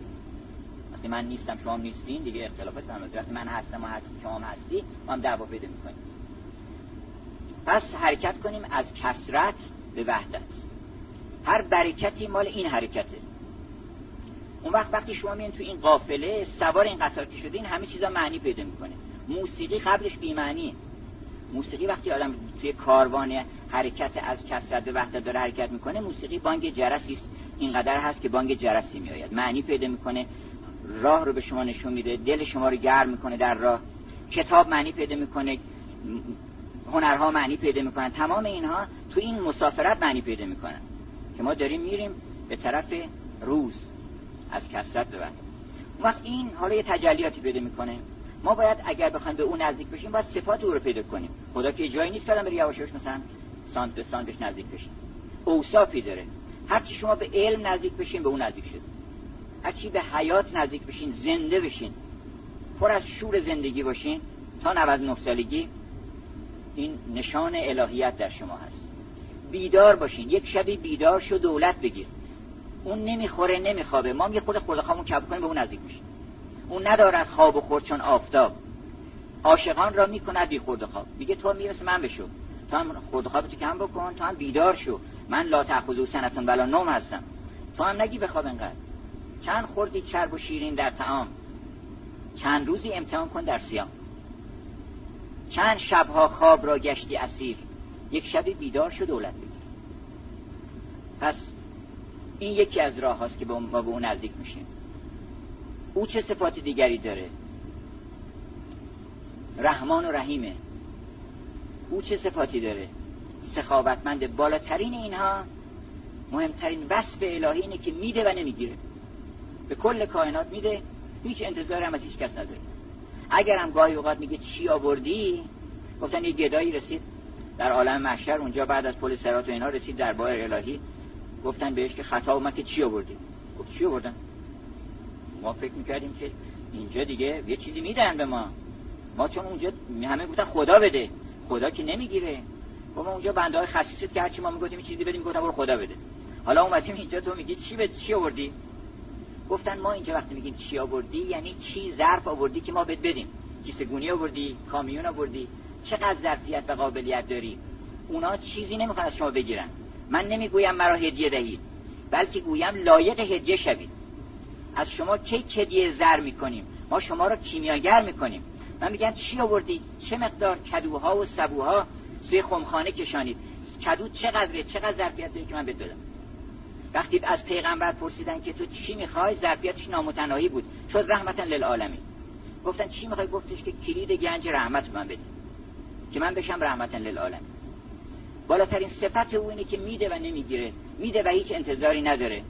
وقتی 0.92 1.08
من 1.08 1.24
نیستم 1.24 1.58
شما 1.64 1.76
نیستین 1.76 2.22
دیگه 2.22 2.44
اختلافات 2.44 2.90
هم 2.90 3.00
وقتی 3.14 3.32
من 3.32 3.48
هستم 3.48 3.84
و 3.84 3.86
هستی 3.86 4.14
شما 4.22 4.38
هستی 4.38 4.84
ما 5.06 5.12
هم 5.12 5.20
دعوا 5.20 5.46
پیدا 5.46 5.68
می‌کنیم. 5.68 5.96
پس 7.66 7.94
حرکت 7.94 8.40
کنیم 8.40 8.62
از 8.70 8.94
کسرت 8.94 9.54
به 9.94 10.04
وحدت. 10.04 10.40
هر 11.44 11.62
برکتی 11.62 12.26
مال 12.26 12.46
این 12.46 12.66
حرکته. 12.66 13.16
اون 14.62 14.72
وقت 14.72 14.94
وقتی 14.94 15.14
شما 15.14 15.34
میین 15.34 15.50
تو 15.50 15.62
این 15.62 15.76
قافله 15.76 16.44
سوار 16.44 16.84
این 16.84 16.98
قطار 16.98 17.24
که 17.24 17.36
شدین 17.36 17.64
همه 17.64 17.86
چیزا 17.86 18.08
معنی 18.08 18.38
پیدا 18.38 18.64
می‌کنه. 18.64 18.92
موسیقی 19.28 19.78
قبلش 19.78 20.16
بیمعنیه. 20.18 20.72
موسیقی 21.52 21.86
وقتی 21.86 22.10
آدم 22.10 22.34
توی 22.60 22.72
کاروان 22.72 23.44
حرکت 23.68 24.10
از 24.22 24.46
کسرت 24.46 24.84
به 24.84 24.92
وحدت 24.92 25.24
داره 25.24 25.40
حرکت 25.40 25.72
می‌کنه 25.72 26.00
موسیقی 26.00 26.38
بانگ 26.38 26.74
جرسی 26.74 27.12
است. 27.12 27.30
اینقدر 27.58 28.00
هست 28.00 28.20
که 28.20 28.28
بانگ 28.28 28.54
جرسی 28.54 28.98
میآید. 28.98 29.34
معنی 29.34 29.62
پیدا 29.62 29.88
می‌کنه. 29.88 30.26
راه 31.02 31.24
رو 31.24 31.32
به 31.32 31.40
شما 31.40 31.64
نشون 31.64 31.92
میده. 31.92 32.16
دل 32.16 32.44
شما 32.44 32.68
رو 32.68 32.76
گرم 32.76 33.08
می‌کنه 33.08 33.36
در 33.36 33.54
راه. 33.54 33.80
کتاب 34.30 34.68
معنی 34.68 34.92
پیدا 34.92 35.16
می‌کنه. 35.16 35.58
هنرها 36.92 37.30
معنی 37.30 37.56
پیدا 37.56 37.82
می‌کنن. 37.82 38.08
تمام 38.08 38.44
اینها 38.44 38.86
تو 39.10 39.20
این 39.20 39.40
مسافرت 39.40 40.02
معنی 40.02 40.20
پیدا 40.20 40.44
می‌کنن. 40.44 40.80
که 41.36 41.42
ما 41.42 41.54
داریم 41.54 41.80
میریم 41.80 42.10
به 42.48 42.56
طرف 42.56 42.92
روز. 43.40 43.74
از 44.50 44.68
کسرت 44.68 45.06
وحدت 45.14 45.30
وقت. 46.00 46.20
این 46.24 46.50
حالا 46.54 46.74
یه 46.74 46.82
تجلیاتی 46.82 47.40
پیدا 47.40 47.60
می‌کنه. 47.60 47.96
ما 48.44 48.54
باید 48.54 48.78
اگر 48.84 49.10
بخوایم 49.10 49.36
به 49.36 49.42
اون 49.42 49.62
نزدیک 49.62 49.86
بشیم 49.86 50.10
باید 50.10 50.24
صفات 50.24 50.64
او 50.64 50.70
رو 50.70 50.80
پیدا 50.80 51.02
کنیم. 51.02 51.30
خدا 51.54 51.72
که 51.72 51.88
جایی 51.88 52.10
نیست 52.10 52.26
که 52.26 52.32
آدم 52.32 52.42
بری 52.42 52.54
یواش 52.54 52.80
مثلا 52.80 53.20
سانت 53.74 53.94
به 53.94 54.02
سانت 54.02 54.26
بهش 54.26 54.36
نزدیک 54.40 54.66
بشیم 54.66 54.90
اوصافی 55.44 56.02
داره. 56.02 56.24
هرچی 56.68 56.94
شما 56.94 57.14
به 57.14 57.30
علم 57.34 57.66
نزدیک 57.66 57.92
بشین 57.92 58.22
به 58.22 58.28
اون 58.28 58.42
نزدیک 58.42 58.64
شد. 58.64 58.80
هرچی 59.62 59.88
به 59.88 60.00
حیات 60.00 60.56
نزدیک 60.56 60.82
بشین 60.82 61.12
زنده 61.12 61.60
بشین. 61.60 61.92
پر 62.80 62.92
از 62.92 63.06
شور 63.06 63.40
زندگی 63.40 63.82
باشین. 63.82 64.20
تا 64.62 64.72
99 64.72 65.14
سالگی 65.14 65.68
این 66.76 66.98
نشان 67.14 67.52
الهیت 67.54 68.16
در 68.16 68.28
شما 68.28 68.56
هست. 68.56 68.84
بیدار 69.50 69.96
باشین. 69.96 70.30
یک 70.30 70.46
شبی 70.46 70.76
بیدار 70.76 71.20
شو 71.20 71.38
دولت 71.38 71.80
بگیر. 71.80 72.06
اون 72.84 73.04
نمی‌خوره 73.04 73.58
نمیخوابه. 73.58 74.12
ما 74.12 74.28
یه 74.28 74.40
خود 74.40 74.58
خورده 74.58 74.82
خوابون 74.82 75.04
کب 75.04 75.28
کنیم 75.28 75.40
به 75.40 75.46
اون 75.46 75.58
نزدیک 75.58 75.80
میشیم. 75.80 76.04
اون 76.68 76.86
ندارد 76.86 77.26
خواب 77.26 77.56
و 77.56 77.60
خورد 77.60 77.84
چون 77.84 78.00
آفتاب. 78.00 78.52
عاشقان 79.44 79.94
را 79.94 80.06
می‌کند 80.06 80.48
بی 80.48 80.58
خورد 80.58 80.84
خواب. 80.84 81.06
میگه 81.18 81.34
تو 81.34 81.52
می‌رسه 81.52 81.84
من 81.84 82.02
بشو. 82.02 82.24
تو 82.70 82.76
هم 82.76 83.00
خورد 83.10 83.28
خواب 83.28 83.46
تو 83.46 83.56
کم 83.56 83.78
بکن 83.78 84.14
تو 84.14 84.24
هم 84.24 84.34
بیدار 84.34 84.74
شو. 84.74 85.00
من 85.28 85.46
لا 85.46 85.64
تأخذو 85.64 86.06
سنتون 86.06 86.46
بلا 86.46 86.66
نوم 86.66 86.88
هستم. 86.88 87.22
تو 87.76 87.84
هم 87.84 88.02
نگی 88.02 88.18
بخواب 88.18 88.46
انقدر 88.46 88.72
چند 89.46 89.64
خوردی 89.64 90.02
چرب 90.02 90.32
و 90.32 90.38
شیرین 90.38 90.74
در 90.74 90.90
تعام 90.90 91.28
چند 92.36 92.66
روزی 92.66 92.92
امتحان 92.92 93.28
کن 93.28 93.44
در 93.44 93.58
سیام 93.58 93.88
چند 95.56 95.78
شبها 95.78 96.28
خواب 96.28 96.66
را 96.66 96.78
گشتی 96.78 97.16
اسیر. 97.16 97.56
یک 98.10 98.26
شبی 98.26 98.54
بیدار 98.54 98.90
شد 98.90 99.06
دولت 99.06 99.34
بگیر 99.34 99.48
پس 101.20 101.34
این 102.38 102.52
یکی 102.52 102.80
از 102.80 102.98
راه 102.98 103.16
هاست 103.16 103.38
که 103.38 103.44
ما 103.44 103.60
به 103.60 103.88
اون 103.88 104.04
نزدیک 104.04 104.32
میشیم. 104.38 104.66
او 105.94 106.06
چه 106.06 106.20
صفات 106.20 106.58
دیگری 106.58 106.98
داره؟ 106.98 107.28
رحمان 109.58 110.04
و 110.04 110.10
رحیمه. 110.10 110.52
او 111.90 112.02
چه 112.02 112.16
صفاتی 112.16 112.60
داره؟ 112.60 112.88
سخاوتمند 113.54 114.36
بالاترین 114.36 114.94
اینها. 114.94 115.42
مهمترین 116.32 116.86
وصف 116.90 117.18
الهی 117.20 117.60
اینه 117.60 117.78
که 117.78 117.92
میده 117.92 118.30
و 118.30 118.38
نمی‌گیره. 118.38 118.72
به 119.68 119.74
کل 119.74 120.06
کائنات 120.06 120.46
میده. 120.46 120.82
هیچ 121.24 121.42
انتظار 121.42 121.82
هم 121.82 121.94
از 121.94 122.00
هیچ 122.02 122.18
کس 122.18 122.30
نداره. 122.30 122.73
اگر 123.30 123.56
هم 123.56 123.70
گاهی 123.70 123.94
اوقات 123.94 124.18
میگه 124.18 124.38
چی 124.38 124.68
آوردی؟ 124.68 125.42
گفتن 126.02 126.24
یه 126.24 126.32
گدایی 126.32 126.72
رسید. 126.72 127.00
در 127.58 127.72
عالم 127.72 128.02
محشر 128.02 128.36
اونجا 128.36 128.66
بعد 128.66 128.86
از 128.86 128.98
پل 128.98 129.16
سرات 129.16 129.48
و 129.48 129.52
اینا 129.52 129.68
رسید 129.68 129.96
در 129.96 130.12
بار 130.12 130.30
الهی. 130.30 130.80
گفتن 131.44 131.74
بهش 131.74 131.94
که 131.94 132.02
خطا 132.02 132.34
اومد 132.34 132.54
که 132.54 132.62
چی 132.62 132.82
آوردی؟ 132.82 133.16
گفت 133.58 133.78
چی 133.78 133.84
آوردن 133.84 134.14
ما 135.42 135.52
فکر 135.52 135.72
می‌کردیم 135.72 136.14
که 136.20 136.30
اینجا 136.72 137.04
دیگه 137.04 137.42
یه 137.46 137.56
چیزی 137.56 137.80
میدن 137.80 138.16
به 138.16 138.24
ما. 138.24 138.48
ما 139.16 139.28
چون 139.28 139.44
اونجا 139.44 139.72
همه 140.02 140.26
گفتن 140.26 140.44
خدا 140.44 140.78
بده. 140.78 141.10
خدا 141.48 141.70
که 141.70 141.82
نمی‌گیره. 141.82 142.38
ما 142.96 143.12
اونجا 143.12 143.32
بنده 143.32 143.58
های 143.58 143.66
خصیصت 143.66 144.14
که 144.14 144.20
هرچی 144.20 144.42
ما 144.42 144.50
می‌گفتیم 144.50 144.80
چیزی 144.80 145.04
بدیم 145.04 145.22
گفتن 145.22 145.40
برو 145.40 145.52
خدا 145.52 145.76
بده. 145.76 145.94
حالا 146.44 146.62
اومدیم 146.64 146.96
اینجا 146.96 147.20
تو 147.20 147.34
میگی 147.34 147.54
چی 147.54 147.76
به 147.76 147.88
چی 147.88 148.14
آوردی؟ 148.14 148.52
گفتن 149.50 149.80
ما 149.80 149.92
اینجا 149.92 150.14
وقتی 150.14 150.34
میگیم 150.34 150.54
چی 150.54 150.78
آوردی 150.78 151.18
یعنی 151.18 151.54
چی 151.54 151.92
ظرف 151.92 152.28
آوردی 152.28 152.60
که 152.60 152.72
ما 152.72 152.84
بد 152.84 153.00
بدیم. 153.02 153.28
کیسه 153.66 153.84
گونی 153.84 154.10
آوردی 154.10 154.56
کامیون 154.70 155.06
آوردی؟ 155.06 155.48
چقدر 155.84 156.14
ظرفیت 156.14 156.64
و 156.68 156.72
قابلیت 156.72 157.28
داری؟ 157.28 157.58
اونا 158.08 158.36
چیزی 158.36 158.76
نمی‌خوان 158.76 159.06
از 159.06 159.16
شما 159.16 159.30
بگیرن. 159.30 159.68
من 160.10 160.28
نمی‌گویم 160.28 160.74
مرا 160.74 160.94
هدیه 160.94 161.30
دهید 161.30 161.60
بلکه 162.10 162.40
گویم 162.40 162.74
لایق 162.74 163.20
هدیه 163.20 163.56
شوید. 163.56 163.90
از 164.76 164.90
شما 164.90 165.18
کی 165.18 165.42
کدیه 165.42 165.92
زر 165.92 166.20
می‌کنیم؟ 166.20 166.64
ما 166.90 167.00
شما 167.00 167.28
رو 167.28 167.36
کیمیاگر 167.36 168.02
می‌کنیم. 168.02 168.42
من 168.80 168.92
میگم 168.92 169.12
چی 169.12 169.40
آوردی؟ 169.40 169.80
چه 170.10 170.16
مقدار 170.16 170.58
کدوها 170.58 171.16
و 171.16 171.24
سبوها 171.24 171.86
سوی 172.20 172.42
خمخانه 172.42 172.92
کشانید. 172.92 173.36
کدو 173.84 174.08
چقدره؟ 174.08 174.62
چقدر 174.62 174.92
ظرفیت 174.92 175.34
داری 175.34 175.46
که 175.46 175.54
من 175.54 175.66
بد 175.66 175.78
بدم؟ 175.78 175.96
وقتی 176.94 177.20
از 177.24 177.44
پیغمبر 177.44 177.92
پرسیدن 177.92 178.40
که 178.40 178.52
تو 178.52 178.66
چی 178.66 178.94
می‌خوای 178.94 179.34
ظرفیتش 179.34 179.88
نامتناهی 179.88 180.48
بود. 180.48 180.64
شد 180.92 181.06
رحمتا 181.08 181.44
للعالمین. 181.44 182.00
گفتن 182.64 182.88
چی 182.88 183.06
می‌خوای؟ 183.06 183.26
گفتش 183.26 183.62
که 183.62 183.72
کلید 183.72 184.12
گنج 184.12 184.48
رحمت 184.48 184.90
من 184.94 185.08
بده 185.08 185.22
که 186.12 186.20
من 186.20 186.34
بشم 186.34 186.58
رحمتا 186.60 186.98
للعالمین. 186.98 187.54
بالاترین 188.48 188.88
صفت 188.88 189.34
او 189.34 189.50
اینه 189.50 189.64
که 189.64 189.76
میده 189.76 190.08
و 190.08 190.18
نمی‌گیره. 190.18 190.72
میده 190.98 191.22
و 191.22 191.28
هیچ 191.28 191.52
انتظاری 191.52 192.02
نداره. 192.02 192.42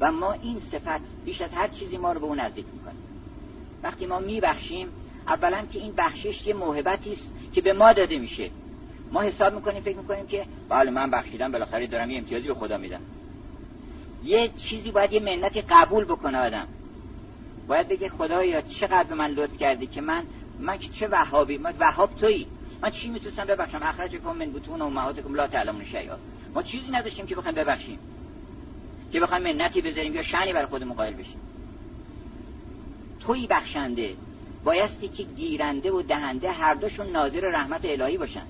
و 0.00 0.12
ما 0.12 0.32
این 0.32 0.60
صفت 0.60 1.00
بیش 1.24 1.40
از 1.40 1.52
هر 1.52 1.68
چیزی 1.68 1.96
ما 1.96 2.12
رو 2.12 2.20
به 2.20 2.26
اون 2.26 2.40
نزدیک 2.40 2.66
می‌کنیم 2.72 3.02
وقتی 3.82 4.06
ما 4.06 4.18
میبخشیم 4.18 4.88
اولا 5.26 5.66
که 5.72 5.78
این 5.78 5.94
بخشش 5.96 6.46
یه 6.46 6.54
موهبتی 6.54 7.12
است 7.12 7.32
که 7.52 7.60
به 7.60 7.72
ما 7.72 7.92
داده 7.92 8.18
میشه. 8.18 8.50
ما 9.12 9.22
حساب 9.22 9.54
می‌کنیم 9.54 9.82
فکر 9.82 9.96
می‌کنیم 9.96 10.26
که 10.26 10.46
بله 10.68 10.90
من 10.90 11.10
بخشیدم 11.10 11.52
بالاخره 11.52 11.86
دارم 11.86 12.10
یه 12.10 12.18
امتیازی 12.18 12.48
به 12.48 12.54
خدا 12.54 12.78
میدم. 12.78 13.00
یه 14.24 14.50
چیزی 14.70 14.90
باید 14.90 15.12
یه 15.12 15.20
منتی 15.20 15.62
قبول 15.62 16.04
بکنه 16.04 16.38
آدم. 16.38 16.68
باید 17.68 17.88
بگه 17.88 18.08
خدایا 18.08 18.60
چقدر 18.60 19.04
به 19.04 19.14
من 19.14 19.30
لطف 19.30 19.56
کردی 19.56 19.86
که 19.86 20.00
من 20.00 20.24
من 20.58 20.78
که 20.78 20.88
چه 20.88 21.08
وهابی 21.08 21.58
من 21.58 21.74
وهاب 21.80 22.14
تویی. 22.14 22.46
من 22.82 22.90
چی 22.90 23.08
می‌تونستم 23.08 23.44
ببخشم؟ 23.44 23.82
اخرجکم 23.82 24.36
من 24.36 24.52
بطون 24.52 24.82
امهاتکم 24.82 25.34
لا 25.34 25.46
تعلمون 25.46 25.84
شیئا. 25.84 26.16
ما 26.54 26.62
چیزی 26.62 26.90
نداشتیم 26.90 27.26
که 27.26 27.34
بخوایم 27.34 27.54
ببخشیم. 27.54 27.98
که 29.12 29.20
بخوایم 29.20 29.42
منتی 29.42 29.80
بذاریم 29.80 30.14
یا 30.14 30.22
شنی 30.22 30.52
بر 30.52 30.66
خودمون 30.66 30.96
قائل 30.96 31.14
بشیم. 31.14 31.40
توی 33.20 33.46
بخشنده. 33.46 34.14
بایستی 34.64 35.08
که 35.08 35.22
گیرنده 35.22 35.92
و 35.92 36.02
دهنده 36.02 36.50
هر 36.50 36.74
دوشون 36.74 37.06
ناظر 37.06 37.40
رحمت 37.40 37.84
الهی 37.84 38.16
باشن. 38.16 38.46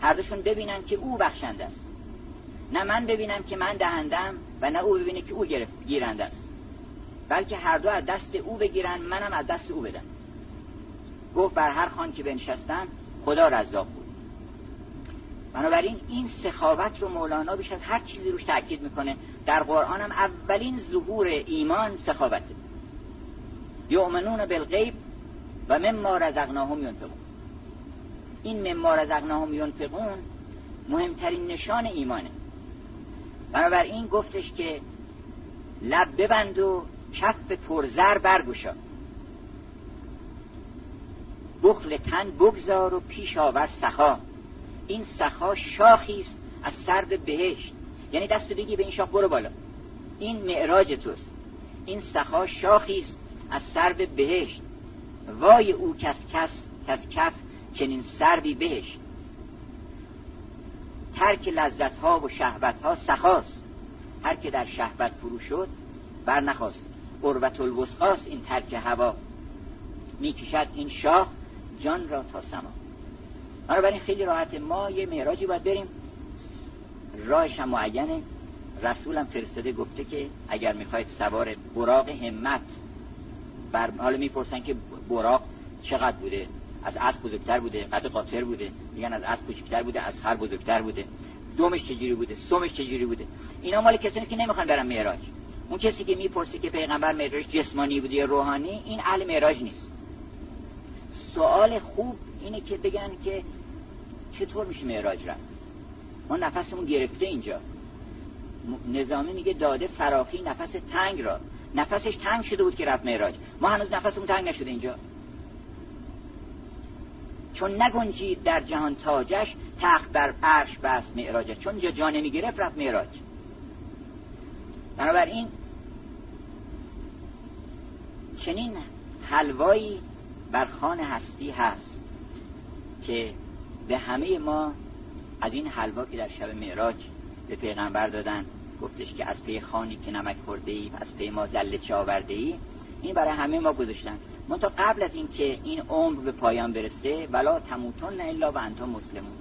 هر 0.00 0.14
دوشون 0.14 0.42
ببینن 0.42 0.84
که 0.84 0.96
او 0.96 1.16
بخشنده 1.16 1.64
است. 1.64 1.87
نه 2.72 2.84
من 2.84 3.06
ببینم 3.06 3.42
که 3.42 3.56
من 3.56 3.76
دهندم 3.76 4.34
و 4.60 4.70
نه 4.70 4.78
او 4.78 4.94
ببینه 4.94 5.22
که 5.22 5.32
او 5.32 5.44
گیرنده 5.86 6.24
است. 6.24 6.44
بلکه 7.28 7.56
هر 7.56 7.78
دو 7.78 7.88
از 7.88 8.04
دست 8.06 8.34
او 8.34 8.56
بگیرن 8.56 9.00
منم 9.00 9.32
از 9.32 9.46
دست 9.46 9.70
او 9.70 9.80
بدم. 9.80 10.04
گفت 11.36 11.54
بر 11.54 11.70
هر 11.70 11.88
خان 11.88 12.12
که 12.12 12.22
بنشستن 12.22 12.86
خدا 13.24 13.48
رزاق 13.48 13.86
بود. 13.86 14.04
بنابراین 15.52 15.96
این 16.08 16.28
سخاوت 16.42 17.02
رو 17.02 17.08
مولانا 17.08 17.56
بیش 17.56 17.72
از 17.72 17.80
هر 17.82 17.98
چیزی 17.98 18.30
روش 18.30 18.44
تاکید 18.44 18.82
می‌کنه. 18.82 19.16
در 19.46 19.62
قرآن 19.62 20.00
هم 20.00 20.10
اولین 20.10 20.78
ظهور 20.78 21.26
ایمان 21.26 21.96
سخاوته. 21.96 22.54
یؤمنون 23.90 24.46
بالغیب 24.46 24.94
و 25.68 25.78
مما 25.78 26.16
رزقناهم 26.16 26.82
ینفقون. 26.82 27.18
این 28.42 28.72
مما 28.72 28.94
رزقناهم 28.94 29.54
ینفقون 29.54 30.18
مهمترین 30.88 31.46
نشان 31.46 31.86
ایمانه. 31.86 32.30
بنابراین 33.52 34.06
گفتش 34.06 34.52
که 34.52 34.80
لب 35.82 36.22
ببند 36.22 36.58
و 36.58 36.84
کف 37.14 37.52
پرزر 37.52 38.18
برگوشا 38.18 38.72
بخل 41.62 41.96
تن 41.96 42.30
بگذار 42.30 42.94
و 42.94 43.00
پیش 43.00 43.36
آور 43.36 43.66
سخا. 43.66 44.18
این 44.86 45.04
سخا 45.04 45.54
شاخی 45.54 46.20
است 46.20 46.38
از 46.62 46.72
سرد 46.74 47.24
بهشت. 47.24 47.72
یعنی 48.12 48.26
دستو 48.26 48.54
بگی 48.54 48.76
به 48.76 48.82
این 48.82 48.92
شاخ 48.92 49.08
برو 49.08 49.28
بالا. 49.28 49.50
این 50.18 50.46
معراج 50.46 50.92
توست. 50.92 51.30
این 51.86 52.00
سخا 52.00 52.46
شاخی 52.46 52.98
است 52.98 53.18
از 53.50 53.62
سرد 53.62 54.08
بهشت. 54.08 54.62
وای 55.40 55.72
او 55.72 55.96
کس 55.96 56.24
کس 56.32 56.62
کس 56.88 57.08
کف 57.10 57.32
چنین 57.72 58.02
سروی 58.02 58.54
بهشت. 58.54 59.00
ترک 61.18 61.48
لذت 61.48 61.98
ها 61.98 62.20
و 62.20 62.28
شهوت 62.28 62.82
ها 62.82 62.94
سخاست. 62.94 63.62
هر 64.22 64.34
که 64.34 64.50
در 64.50 64.64
شهوت 64.64 65.12
فرو 65.12 65.38
شد 65.38 65.68
بر 66.24 66.40
نخواست. 66.40 66.84
قربت 67.22 67.60
الوسقاست 67.60 68.26
این 68.26 68.40
ترک 68.40 68.72
هوا. 68.72 69.14
می‌کشد 70.20 70.68
این 70.74 70.88
شاه 70.88 71.28
جان 71.80 72.08
را 72.08 72.22
تا 72.22 72.40
سما. 72.40 72.70
بنابراین 73.68 74.00
خیلی 74.00 74.24
راحت 74.24 74.54
ما 74.54 74.90
یه 74.90 75.06
معراجی 75.06 75.46
باید 75.46 75.64
بریم. 75.64 75.88
راهش 77.26 77.60
هم 77.60 77.68
معینه. 77.68 78.22
رسولم 78.82 79.24
فرستاده 79.24 79.72
گفته 79.72 80.04
که 80.04 80.26
اگر 80.48 80.72
می‌خواید 80.72 81.06
سوار 81.06 81.56
براق 81.76 82.08
همت 82.08 82.62
بر 83.72 83.90
حالا 83.90 84.16
می‌پرسن 84.16 84.60
که 84.60 84.76
براق 85.08 85.42
چقدر 85.82 86.16
بوده؟ 86.16 86.46
از 86.88 86.96
اسب 87.00 87.22
بزرگتر 87.22 87.60
بوده 87.60 87.84
قد 87.84 88.06
قاطر 88.06 88.44
بوده. 88.44 88.70
میگن 88.94 89.12
از 89.12 89.22
اسب 89.22 89.46
کوچکتر 89.46 89.82
بوده 89.82 90.00
از 90.00 90.20
خر 90.20 90.36
بزرگتر 90.36 90.82
بوده. 90.82 91.04
دومش 91.56 91.84
چجوری 91.84 92.14
بوده؟ 92.14 92.34
سومش 92.34 92.72
چجوری 92.72 93.06
بوده؟ 93.06 93.26
اینا 93.62 93.80
مال 93.80 93.96
کسی 93.96 94.20
که 94.20 94.36
نمی‌خوان 94.36 94.66
برن 94.66 94.86
معراج. 94.86 95.18
اون 95.68 95.78
کسی 95.78 96.04
که 96.04 96.14
می‌پرسه 96.14 96.58
که 96.58 96.70
پیغمبر 96.70 97.12
معراج 97.12 97.48
جسمانی 97.48 98.00
بوده 98.00 98.14
یا 98.14 98.24
روحانی 98.24 98.82
این 98.86 99.00
اهل 99.00 99.26
معراج 99.26 99.62
نیست. 99.62 99.86
سوال 101.34 101.78
خوب 101.78 102.16
اینه 102.42 102.60
که 102.60 102.76
بگن 102.76 103.10
که 103.24 103.42
چطور 104.38 104.66
میشه 104.66 104.86
معراج 104.86 105.28
رفت؟ 105.28 105.40
ما 106.28 106.36
نفسمون 106.36 106.84
گرفته 106.84 107.26
اینجا. 107.26 107.60
نظامی 108.92 109.32
میگه 109.32 109.52
داده 109.52 109.86
فراخی 109.86 110.42
نفس 110.42 110.76
تنگ 110.92 111.20
را. 111.20 111.40
نفسش 111.74 112.16
تنگ 112.16 112.44
شده 112.44 112.64
بود 112.64 112.74
که 112.74 112.84
رفت 112.84 113.04
معراج. 113.04 113.34
ما 113.60 113.68
هنوز 113.68 113.92
نفسمون 113.92 114.26
تنگ 114.26 114.48
نشده 114.48 114.70
اینجا. 114.70 114.94
چون 117.58 117.82
نگنجید 117.82 118.42
در 118.42 118.60
جهان 118.60 118.94
تاجش 118.94 119.54
تخت 119.80 120.12
بر 120.12 120.34
عرش 120.42 120.78
بست 120.78 121.16
معراجش 121.16 121.58
چون 121.58 121.72
اینجا 121.74 121.90
جا 121.90 122.10
نمی‌گرفت 122.10 122.60
رفت 122.60 122.78
معراج. 122.78 123.08
بنابراین 124.96 125.48
چنین 128.44 128.76
حلوایی 129.22 130.00
بر 130.52 130.64
خان 130.64 131.00
هستی 131.00 131.50
هست 131.50 132.00
که 133.06 133.34
به 133.88 133.98
همه 133.98 134.38
ما 134.38 134.72
از 135.40 135.52
این 135.52 135.66
حلوا 135.66 136.04
که 136.04 136.16
در 136.16 136.28
شب 136.28 136.54
معراج 136.54 136.96
به 137.48 137.56
پیغمبر 137.56 138.08
دادن 138.08 138.44
گفتش 138.82 139.14
که 139.14 139.26
از 139.26 139.44
پی 139.44 139.60
خانی 139.60 139.96
که 139.96 140.10
نمک 140.10 140.36
خورده 140.44 140.72
ای 140.72 140.90
از 141.00 141.16
پی 141.16 141.30
ما 141.30 141.46
زله 141.46 141.78
چه 141.78 141.96
ای 142.28 142.54
این 143.02 143.14
برای 143.14 143.30
همه 143.30 143.60
ما 143.60 143.72
گذاشتن. 143.72 144.18
تا 144.56 144.72
قبل 144.78 145.02
از 145.02 145.14
اینکه 145.14 145.58
این 145.64 145.80
عمر 145.80 146.20
به 146.20 146.32
پایان 146.32 146.72
برسه 146.72 147.28
ولا 147.32 147.60
تموتن 147.60 148.20
الا 148.20 148.52
و 148.52 148.58
انتا 148.58 148.86
مسلمون. 148.86 149.32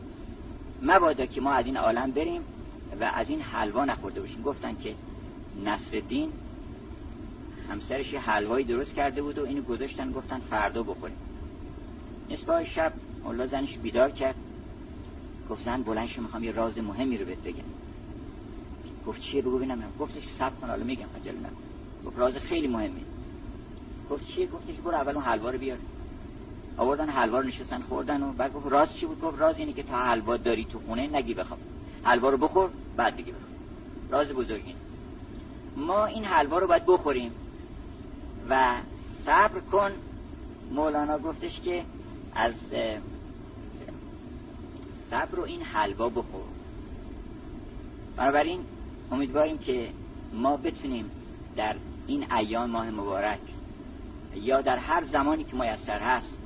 مبادا 0.81 1.25
که 1.25 1.41
ما 1.41 1.51
از 1.51 1.65
این 1.65 1.77
عالم 1.77 2.11
بریم 2.11 2.41
و 3.01 3.03
از 3.03 3.29
این 3.29 3.41
حلوا 3.41 3.85
نخورده 3.85 4.21
باشیم. 4.21 4.41
گفتن 4.41 4.75
که 4.75 4.95
نصر 5.63 5.99
دین 5.99 6.29
همسرش 7.69 8.13
یه 8.13 8.19
حلوایی 8.19 8.65
درست 8.65 8.93
کرده 8.93 9.21
بود 9.21 9.39
و 9.39 9.45
اینو 9.45 9.61
گذاشتن 9.61 10.11
گفتن 10.11 10.39
فردا 10.39 10.83
بخوریم. 10.83 11.17
نصفه 12.29 12.65
شب 12.65 12.93
مولا 13.23 13.47
زنش 13.47 13.77
بیدار 13.77 14.09
کرد. 14.09 14.35
گفت 15.49 15.63
زن 15.63 15.81
بلنش 15.81 16.19
می‌خوام 16.19 16.43
یه 16.43 16.51
راز 16.51 16.77
مهمی 16.77 17.17
رو 17.17 17.25
بهت 17.25 17.43
بگم. 17.43 17.63
گفت 19.07 19.21
چیه؟ 19.21 19.41
بگو 19.41 19.57
ببینم. 19.57 19.83
گفتش 19.99 20.23
سب 20.39 20.61
کن 20.61 20.67
حالا 20.67 20.83
میگم 20.83 21.07
عجله 21.21 21.39
نکن. 21.39 21.63
گفت 22.05 22.19
راز 22.19 22.35
خیلی 22.35 22.67
مهمی. 22.67 23.01
گفت 24.09 24.27
چیه 24.27 24.47
گفتش 24.47 24.75
برو 24.75 24.95
اول 24.95 25.13
اون 25.15 25.23
حلوا 25.23 25.49
رو 25.49 25.57
بیار. 25.57 25.77
آوردن 26.77 27.09
حلوا 27.09 27.39
رو 27.39 27.47
نشستن 27.47 27.81
خوردن 27.81 28.23
و 28.23 28.33
بعد 28.33 28.53
گفت 28.53 28.67
راز 28.67 28.95
چی 28.95 29.05
بود؟ 29.05 29.21
گفت 29.21 29.39
راز 29.39 29.57
اینه 29.57 29.73
که 29.73 29.83
تا 29.83 29.97
حلوا 29.97 30.37
داری 30.37 30.65
تو 30.65 30.79
خونه 30.79 31.07
نگی 31.07 31.33
بخواب. 31.33 31.59
حلوا 32.03 32.29
رو 32.29 32.37
بخور 32.37 32.69
بعد 32.97 33.17
بگی 33.17 33.31
بخواب. 33.31 33.51
راز 34.11 34.33
بزرگی 34.33 34.75
ما 35.77 36.05
این 36.05 36.25
حلوا 36.25 36.57
رو 36.57 36.67
باید 36.67 36.85
بخوریم. 36.85 37.31
و 38.49 38.75
صبر 39.25 39.59
کن 39.59 39.91
مولانا 40.71 41.19
گفتش 41.19 41.61
که 41.61 41.83
از 42.35 42.53
صبر 45.09 45.35
رو 45.35 45.43
این 45.43 45.61
حلوا 45.61 46.09
بخور. 46.09 46.43
بنابراین 48.17 48.59
امیدواریم 49.11 49.57
که 49.57 49.89
ما 50.33 50.57
بتونیم 50.57 51.11
در 51.55 51.75
این 52.07 52.31
ایام 52.31 52.69
ماه 52.69 52.89
مبارک 52.89 53.39
یا 54.37 54.61
در 54.61 54.77
هر 54.77 55.03
زمانی 55.03 55.43
که 55.43 55.55
میسر 55.55 55.99
هست 55.99 56.37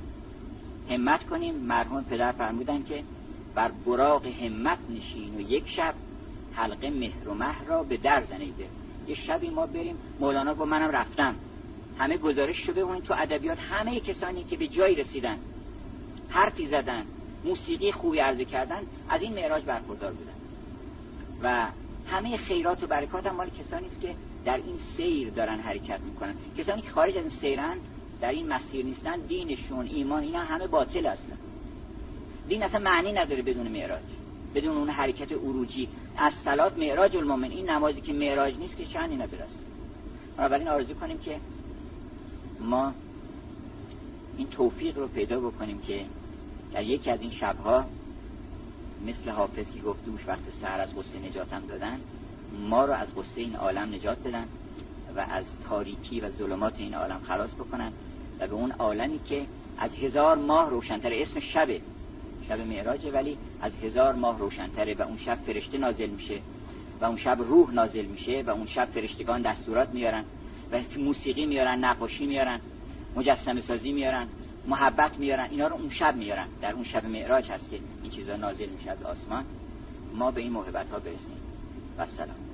همت 0.90 1.26
کنیم. 1.26 1.54
مرحوم 1.54 2.04
پدر 2.04 2.32
فرمودن 2.32 2.82
که 2.82 3.02
بر 3.54 3.70
براغ 3.86 4.26
همت 4.26 4.78
نشین 4.90 5.34
و 5.34 5.40
یک 5.40 5.68
شب 5.68 5.94
حلقه 6.52 6.90
مهر 6.90 7.28
و 7.28 7.34
مه 7.34 7.64
را 7.66 7.82
به 7.82 7.96
در 7.96 8.22
زنیده 8.22 8.66
یه 9.06 9.14
شبی 9.14 9.50
ما 9.50 9.66
بریم. 9.66 9.96
مولانا 10.20 10.54
با 10.54 10.64
منم 10.64 10.90
رفتم 10.90 11.34
همه 11.98 12.16
گزارش 12.16 12.56
شده 12.56 12.80
اون 12.80 13.00
تو 13.00 13.14
ادبیات 13.18 13.58
همه 13.58 14.00
کسانی 14.00 14.44
که 14.44 14.56
به 14.56 14.68
جایی 14.68 14.96
رسیدن 14.96 15.38
حرفی 16.28 16.66
زدن 16.66 17.04
موسیقی 17.44 17.92
خوبی 17.92 18.18
عرضه 18.18 18.44
کردن 18.44 18.82
از 19.08 19.22
این 19.22 19.34
معراج 19.34 19.64
برخوردار 19.64 20.12
بودن. 20.12 20.32
و 21.42 21.66
همه 22.06 22.36
خیرات 22.36 22.82
و 22.82 22.86
برکات 22.86 23.26
هم 23.26 23.36
مال 23.36 23.50
کسانی 23.50 23.86
است 23.86 24.00
که 24.00 24.14
در 24.44 24.56
این 24.56 24.78
سیر 24.96 25.30
دارن 25.30 25.60
حرکت 25.60 26.00
می‌کنن. 26.00 26.34
کسانی 26.58 26.82
که 26.82 26.90
خارج 26.90 27.16
از 27.16 27.24
این 27.24 27.40
سیرن 27.40 27.76
در 28.20 28.30
این 28.30 28.48
مسیر 28.48 28.84
نیستن 28.84 29.20
دینشون 29.20 29.86
ایمان 29.86 30.22
اینا 30.22 30.40
همه 30.40 30.66
باطل 30.66 31.06
هستن. 31.06 31.38
دین 32.48 32.62
اصلا 32.62 32.80
معنی 32.80 33.12
نداره 33.12 33.42
بدون 33.42 33.68
معراج. 33.68 34.02
بدون 34.54 34.76
اون 34.76 34.88
حرکت 34.88 35.32
عروجی. 35.32 35.88
از 36.16 36.32
صلات 36.44 36.78
معراج 36.78 37.16
المؤمن 37.16 37.50
این 37.50 37.70
نمازی 37.70 38.00
که 38.00 38.12
معراج 38.12 38.58
نیست 38.58 38.76
که 38.76 38.84
چند 38.84 39.10
اینا 39.10 39.26
برسه 39.26 39.58
بنابراین 40.36 40.68
آرزو 40.68 40.94
کنیم 40.94 41.18
که 41.18 41.36
ما 42.60 42.92
این 44.36 44.46
توفیق 44.46 44.98
رو 44.98 45.08
پیدا 45.08 45.40
بکنیم 45.40 45.78
که 45.78 46.04
در 46.72 46.82
یکی 46.82 47.10
از 47.10 47.20
این 47.20 47.30
شبها 47.30 47.84
مثل 49.06 49.30
حافظ 49.30 49.66
که 49.74 49.80
گفت 49.80 50.04
دوش 50.04 50.28
وقت 50.28 50.50
سهر 50.60 50.80
از 50.80 50.96
غصه 50.96 51.18
نجاتم 51.18 51.66
دادن 51.66 52.00
ما 52.68 52.84
رو 52.84 52.92
از 52.92 53.14
غصه 53.16 53.40
این 53.40 53.56
عالم 53.56 53.94
نجات 53.94 54.18
بدن 54.18 54.46
و 55.16 55.20
از 55.20 55.44
تاریکی 55.68 56.20
و 56.20 56.30
ظلمات 56.30 56.74
این 56.78 56.94
عالم 56.94 57.20
خلاص 57.28 57.54
بکنن 57.54 57.92
و 58.40 58.46
به 58.46 58.54
اون 58.54 58.72
عالمی 58.72 59.18
که 59.18 59.46
از 59.78 59.94
هزار 59.94 60.36
ماه 60.36 60.70
روشنتر 60.70 61.12
اسم 61.12 61.40
شبه 61.40 61.80
شب 62.48 62.60
معراجه 62.60 63.10
ولی 63.10 63.38
از 63.60 63.72
هزار 63.76 64.14
ماه 64.14 64.38
روشنتره 64.38 64.94
و 64.94 65.02
اون 65.02 65.18
شب 65.18 65.38
فرشته 65.46 65.78
نازل 65.78 66.10
میشه 66.10 66.38
و 67.00 67.04
اون 67.04 67.16
شب 67.16 67.38
روح 67.40 67.70
نازل 67.70 68.04
میشه 68.04 68.42
و 68.46 68.50
اون 68.50 68.66
شب 68.66 68.84
فرشتگان 68.84 69.42
دستورات 69.42 69.88
میارن 69.88 70.24
و 70.72 70.80
موسیقی 70.98 71.46
میارن 71.46 71.84
نقاشی 71.84 72.26
میارن 72.26 72.60
مجسمه 73.16 73.60
سازی 73.60 73.92
میارن. 73.92 74.28
محبت 74.66 75.18
میارن 75.18 75.48
اینا 75.50 75.66
رو 75.66 75.76
اون 75.76 75.90
شب 75.90 76.16
میارن. 76.16 76.48
در 76.60 76.72
اون 76.72 76.84
شب 76.84 77.04
معراج 77.04 77.50
هست 77.50 77.70
که 77.70 77.78
این 78.02 78.10
چیزا 78.10 78.36
نازل 78.36 78.68
میشه 78.68 78.90
از 78.90 79.02
آسمان. 79.02 79.44
ما 80.14 80.30
به 80.30 80.40
این 80.40 80.52
محبت 80.52 80.90
ها 80.90 80.98
برسیم. 80.98 81.40
و 81.98 82.06
سلام. 82.06 82.51